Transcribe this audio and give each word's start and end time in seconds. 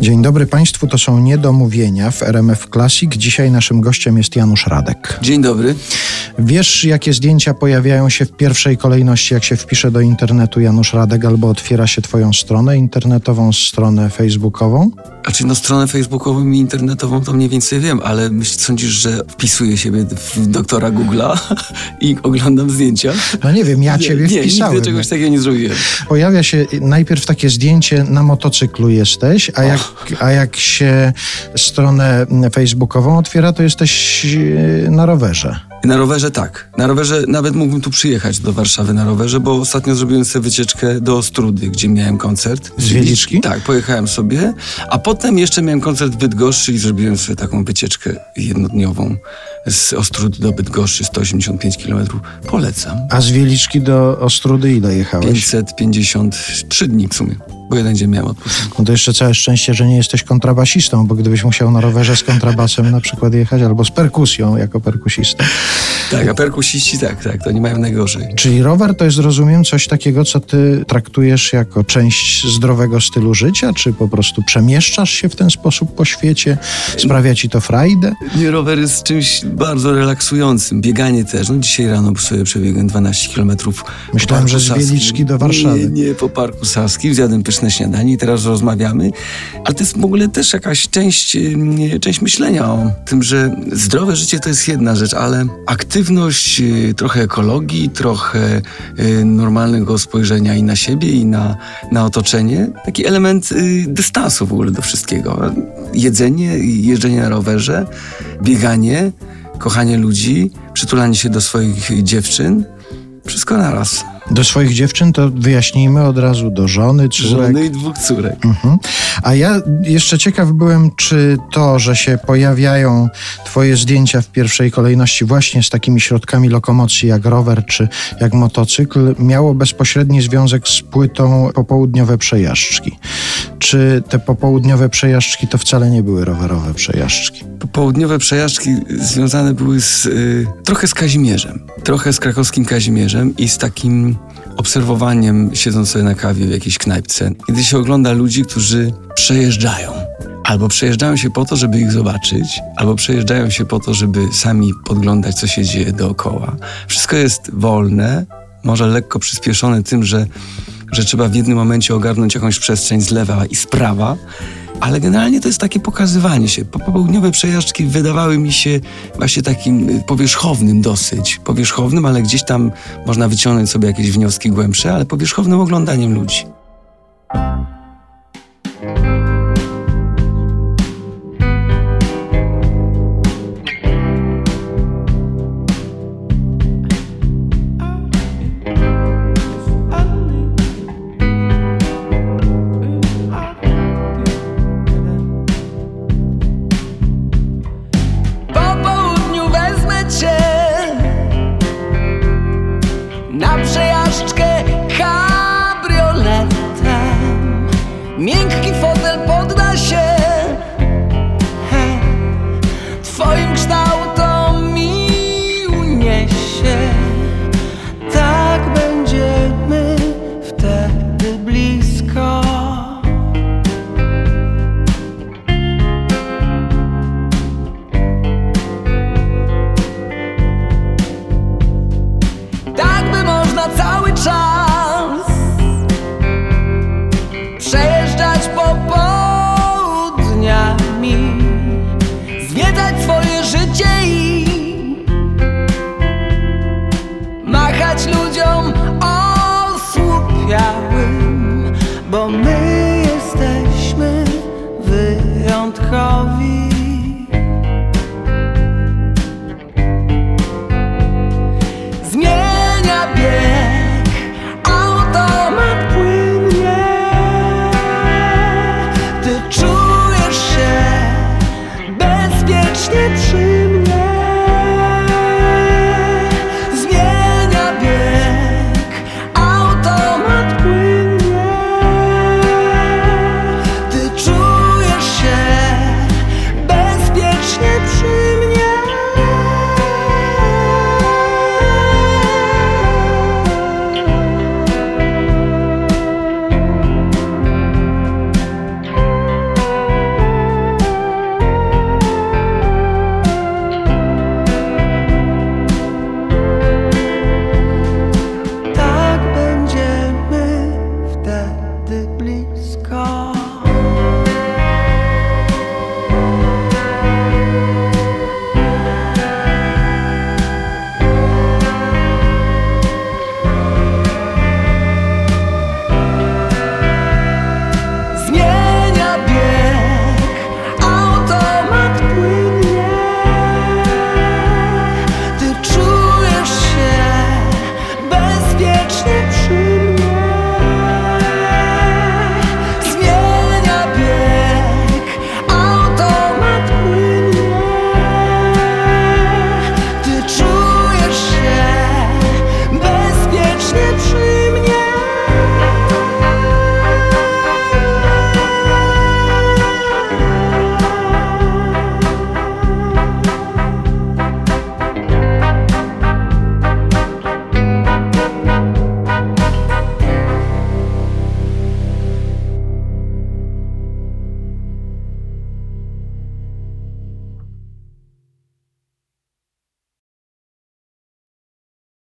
Dzień 0.00 0.22
dobry 0.22 0.46
Państwu, 0.46 0.86
to 0.86 0.98
są 0.98 1.20
Niedomówienia 1.20 2.10
w 2.10 2.22
RMF 2.22 2.66
Classic. 2.72 3.12
Dzisiaj 3.16 3.50
naszym 3.50 3.80
gościem 3.80 4.16
jest 4.18 4.36
Janusz 4.36 4.66
Radek. 4.66 5.18
Dzień 5.22 5.42
dobry. 5.42 5.74
Wiesz, 6.38 6.84
jakie 6.84 7.12
zdjęcia 7.12 7.54
pojawiają 7.54 8.08
się 8.08 8.24
w 8.24 8.32
pierwszej 8.32 8.76
kolejności, 8.76 9.34
jak 9.34 9.44
się 9.44 9.56
wpisze 9.56 9.90
do 9.90 10.00
internetu 10.00 10.60
Janusz 10.60 10.92
Radek 10.92 11.24
albo 11.24 11.48
otwiera 11.48 11.86
się 11.86 12.02
Twoją 12.02 12.32
stronę 12.32 12.78
internetową, 12.78 13.52
stronę 13.52 14.10
facebookową? 14.10 14.90
Znaczy, 15.24 15.46
no 15.46 15.54
stronę 15.54 15.86
facebookową 15.86 16.50
i 16.50 16.58
internetową 16.58 17.20
to 17.20 17.32
mniej 17.32 17.48
więcej 17.48 17.80
wiem, 17.80 18.00
ale 18.04 18.30
myśl, 18.30 18.58
sądzisz, 18.58 18.90
że 18.90 19.24
wpisuję 19.28 19.76
siebie 19.76 20.04
w 20.34 20.46
doktora 20.46 20.90
Google'a 20.90 21.38
i 22.00 22.16
oglądam 22.22 22.70
zdjęcia? 22.70 23.12
No 23.44 23.52
nie 23.52 23.64
wiem, 23.64 23.82
ja 23.82 23.96
nie, 23.96 24.02
Ciebie 24.02 24.26
nie, 24.26 24.42
wpisałem. 24.42 24.74
Nigdy 24.74 24.90
czegoś 24.90 25.08
takiego 25.08 25.28
nie 25.28 25.40
zrobiłem. 25.40 25.76
Pojawia 26.08 26.42
się 26.42 26.66
najpierw 26.80 27.26
takie 27.26 27.50
zdjęcie, 27.50 28.04
na 28.04 28.22
motocyklu 28.22 28.88
jesteś, 28.88 29.50
a 29.54 29.62
jak, 29.62 29.80
a 30.20 30.30
jak 30.30 30.56
się 30.56 31.12
stronę 31.56 32.26
facebookową 32.52 33.18
otwiera, 33.18 33.52
to 33.52 33.62
jesteś 33.62 34.24
e, 34.86 34.90
na 34.90 35.06
rowerze. 35.06 35.71
Na 35.84 35.96
rowerze 35.96 36.30
tak. 36.30 36.68
Na 36.78 36.86
rowerze 36.86 37.24
nawet 37.28 37.54
mógłbym 37.54 37.80
tu 37.80 37.90
przyjechać 37.90 38.38
do 38.38 38.52
Warszawy 38.52 38.92
na 38.92 39.04
rowerze, 39.04 39.40
bo 39.40 39.52
ostatnio 39.52 39.94
zrobiłem 39.94 40.24
sobie 40.24 40.42
wycieczkę 40.42 41.00
do 41.00 41.16
Ostrudy, 41.18 41.68
gdzie 41.68 41.88
miałem 41.88 42.18
koncert. 42.18 42.70
Z 42.78 42.88
Wieliczki? 42.88 43.40
Tak, 43.40 43.60
pojechałem 43.60 44.08
sobie, 44.08 44.54
a 44.90 44.98
potem 44.98 45.38
jeszcze 45.38 45.62
miałem 45.62 45.80
koncert 45.80 46.12
w 46.12 46.16
Bydgoszczy 46.16 46.72
i 46.72 46.78
zrobiłem 46.78 47.18
sobie 47.18 47.36
taką 47.36 47.64
wycieczkę 47.64 48.10
jednodniową 48.36 49.16
z 49.66 49.92
Ostrudy 49.92 50.38
do 50.38 50.52
Bydgoszczy, 50.52 51.04
185 51.04 51.84
km. 51.84 52.06
Polecam. 52.48 52.96
A 53.10 53.20
z 53.20 53.30
Wieliczki 53.30 53.80
do 53.80 54.18
Ostrudy 54.20 54.72
ile 54.72 54.94
jechałeś? 54.94 55.26
553 55.26 56.88
dni 56.88 57.08
w 57.08 57.14
sumie, 57.14 57.34
bo 57.72 57.76
jeden 57.76 57.96
dzień 57.96 58.08
miałem 58.08 58.28
odpoczynku. 58.28 58.76
No 58.78 58.84
to 58.84 58.92
jeszcze 58.92 59.14
całe 59.14 59.34
szczęście, 59.34 59.74
że 59.74 59.86
nie 59.86 59.96
jesteś 59.96 60.22
kontrabasistą, 60.22 61.06
bo 61.06 61.14
gdybyś 61.14 61.44
musiał 61.44 61.70
na 61.70 61.80
rowerze 61.80 62.16
z 62.16 62.22
kontrabasem 62.22 62.90
na 62.90 63.00
przykład 63.00 63.34
jechać, 63.34 63.62
albo 63.62 63.84
z 63.84 63.90
perkusją 63.90 64.56
jako 64.56 64.80
perkusista. 64.80 65.44
Tak, 66.10 66.28
a 66.28 66.34
perkusiści 66.34 66.98
tak, 66.98 67.24
tak, 67.24 67.44
to 67.44 67.50
nie 67.50 67.60
mają 67.60 67.78
najgorzej. 67.78 68.34
Czyli 68.36 68.62
rower 68.62 68.94
to 68.96 69.04
jest, 69.04 69.18
rozumiem, 69.18 69.64
coś 69.64 69.86
takiego, 69.86 70.24
co 70.24 70.40
ty 70.40 70.84
traktujesz 70.88 71.52
jako 71.52 71.84
część 71.84 72.54
zdrowego 72.54 73.00
stylu 73.00 73.34
życia, 73.34 73.72
czy 73.72 73.92
po 73.92 74.08
prostu 74.08 74.42
przemieszczasz 74.42 75.10
się 75.10 75.28
w 75.28 75.36
ten 75.36 75.50
sposób 75.50 75.94
po 75.94 76.04
świecie? 76.04 76.58
Sprawia 76.98 77.34
ci 77.34 77.48
to 77.48 77.60
frajdę? 77.60 78.12
Nie, 78.36 78.50
rower 78.50 78.78
jest 78.78 79.02
czymś 79.02 79.44
bardzo 79.44 79.92
relaksującym. 79.92 80.80
Bieganie 80.80 81.24
też. 81.24 81.48
No 81.48 81.58
dzisiaj 81.58 81.86
rano 81.86 82.16
sobie 82.16 82.44
przebiegłem 82.44 82.86
12 82.86 83.34
km. 83.34 83.56
Myślałem, 84.14 84.48
że 84.48 84.60
z 84.60 84.68
Wieliczki 84.68 85.24
do 85.24 85.38
Warszawy. 85.38 85.90
Nie, 85.90 86.04
nie, 86.04 86.14
po 86.14 86.28
Parku 86.28 86.64
Saskim. 86.64 87.14
Zjadłem 87.14 87.42
pyszne 87.42 87.61
śniadanie 87.70 88.12
i 88.12 88.18
teraz 88.18 88.44
rozmawiamy. 88.44 89.10
Ale 89.64 89.74
to 89.74 89.80
jest 89.80 89.98
w 89.98 90.04
ogóle 90.04 90.28
też 90.28 90.52
jakaś 90.52 90.88
część, 90.88 91.36
y, 91.36 92.00
część 92.00 92.20
myślenia 92.20 92.66
o 92.66 92.90
tym, 93.06 93.22
że 93.22 93.56
zdrowe 93.72 94.16
życie 94.16 94.40
to 94.40 94.48
jest 94.48 94.68
jedna 94.68 94.96
rzecz, 94.96 95.14
ale 95.14 95.46
aktywność, 95.66 96.60
y, 96.60 96.94
trochę 96.94 97.22
ekologii, 97.22 97.90
trochę 97.90 98.62
y, 98.98 99.24
normalnego 99.24 99.98
spojrzenia 99.98 100.54
i 100.54 100.62
na 100.62 100.76
siebie, 100.76 101.10
i 101.10 101.24
na, 101.24 101.56
na 101.92 102.04
otoczenie. 102.04 102.70
Taki 102.84 103.06
element 103.06 103.48
dystansu 103.86 104.46
w 104.46 104.52
ogóle 104.52 104.70
do 104.70 104.82
wszystkiego. 104.82 105.52
Jedzenie, 105.94 106.58
jeżdżenie 106.58 107.20
na 107.20 107.28
rowerze, 107.28 107.86
bieganie, 108.42 109.12
kochanie 109.58 109.98
ludzi, 109.98 110.50
przytulanie 110.74 111.14
się 111.14 111.30
do 111.30 111.40
swoich 111.40 112.02
dziewczyn. 112.02 112.64
Wszystko 113.26 113.56
naraz. 113.56 114.04
Do 114.30 114.44
swoich 114.44 114.74
dziewczyn 114.74 115.12
to 115.12 115.30
wyjaśnijmy 115.30 116.04
od 116.04 116.18
razu 116.18 116.50
do 116.50 116.68
żony, 116.68 117.08
córek. 117.08 117.30
Żony 117.30 117.64
i 117.64 117.70
dwóch 117.70 117.98
córek. 117.98 118.44
Mhm. 118.44 118.78
A 119.22 119.34
ja 119.34 119.60
jeszcze 119.82 120.18
ciekaw 120.18 120.52
byłem, 120.52 120.90
czy 120.96 121.36
to, 121.52 121.78
że 121.78 121.96
się 121.96 122.18
pojawiają 122.26 123.08
twoje 123.44 123.76
zdjęcia 123.76 124.22
w 124.22 124.28
pierwszej 124.28 124.70
kolejności 124.70 125.24
właśnie 125.24 125.62
z 125.62 125.70
takimi 125.70 126.00
środkami 126.00 126.48
lokomocji 126.48 127.08
jak 127.08 127.24
rower 127.24 127.64
czy 127.66 127.88
jak 128.20 128.32
motocykl, 128.32 129.14
miało 129.18 129.54
bezpośredni 129.54 130.22
związek 130.22 130.68
z 130.68 130.82
płytą 130.82 131.50
Popołudniowe 131.54 132.18
Przejażdżki. 132.18 132.98
Czy 133.62 134.02
te 134.08 134.18
popołudniowe 134.18 134.88
przejażdżki 134.88 135.48
to 135.48 135.58
wcale 135.58 135.90
nie 135.90 136.02
były 136.02 136.24
rowerowe 136.24 136.74
przejażdżki? 136.74 137.44
Popołudniowe 137.58 138.18
przejażdżki 138.18 138.70
związane 138.88 139.54
były 139.54 139.80
z, 139.80 140.06
y, 140.06 140.46
trochę 140.64 140.88
z 140.88 140.94
Kazimierzem, 140.94 141.66
trochę 141.84 142.12
z 142.12 142.20
krakowskim 142.20 142.64
Kazimierzem 142.64 143.36
i 143.36 143.48
z 143.48 143.58
takim 143.58 144.16
obserwowaniem, 144.56 145.50
siedząc 145.54 145.90
sobie 145.90 146.04
na 146.04 146.14
kawie 146.14 146.46
w 146.46 146.50
jakiejś 146.50 146.78
knajpce, 146.78 147.30
kiedy 147.46 147.64
się 147.64 147.78
ogląda 147.78 148.12
ludzi, 148.12 148.44
którzy 148.44 148.92
przejeżdżają. 149.14 149.92
Albo 150.44 150.68
przejeżdżają 150.68 151.16
się 151.16 151.30
po 151.30 151.44
to, 151.44 151.56
żeby 151.56 151.80
ich 151.80 151.92
zobaczyć, 151.92 152.60
albo 152.76 152.94
przejeżdżają 152.94 153.50
się 153.50 153.64
po 153.64 153.80
to, 153.80 153.94
żeby 153.94 154.20
sami 154.32 154.72
podglądać, 154.84 155.34
co 155.34 155.46
się 155.46 155.64
dzieje 155.64 155.92
dookoła. 155.92 156.56
Wszystko 156.88 157.16
jest 157.16 157.50
wolne, 157.52 158.26
może 158.64 158.86
lekko 158.86 159.18
przyspieszone 159.18 159.82
tym, 159.82 160.04
że, 160.04 160.26
że 160.92 161.04
trzeba 161.04 161.28
w 161.28 161.34
jednym 161.34 161.56
momencie 161.56 161.94
ogarnąć 161.94 162.34
jakąś 162.34 162.58
przestrzeń 162.58 163.00
z 163.00 163.10
lewa 163.10 163.46
i 163.46 163.54
z 163.54 163.66
prawa, 163.66 164.16
ale 164.80 165.00
generalnie 165.00 165.40
to 165.40 165.48
jest 165.48 165.60
takie 165.60 165.80
pokazywanie 165.80 166.48
się. 166.48 166.64
Popołudniowe 166.64 167.30
przejażdżki 167.30 167.84
wydawały 167.84 168.38
mi 168.38 168.52
się 168.52 168.80
właśnie 169.16 169.42
takim 169.42 169.88
y, 169.88 170.02
powierzchownym 170.06 170.80
dosyć. 170.80 171.40
Powierzchownym, 171.44 172.06
ale 172.06 172.22
gdzieś 172.22 172.44
tam 172.44 172.70
można 173.06 173.28
wyciągnąć 173.28 173.70
sobie 173.70 173.88
jakieś 173.88 174.10
wnioski 174.10 174.50
głębsze, 174.50 174.94
ale 174.94 175.06
powierzchownym 175.06 175.60
oglądaniem 175.60 176.14
ludzi. 176.14 176.46
Na 203.32 203.58
przejażdżkę 203.64 203.91
but 252.12 252.28
maybe 252.28 252.71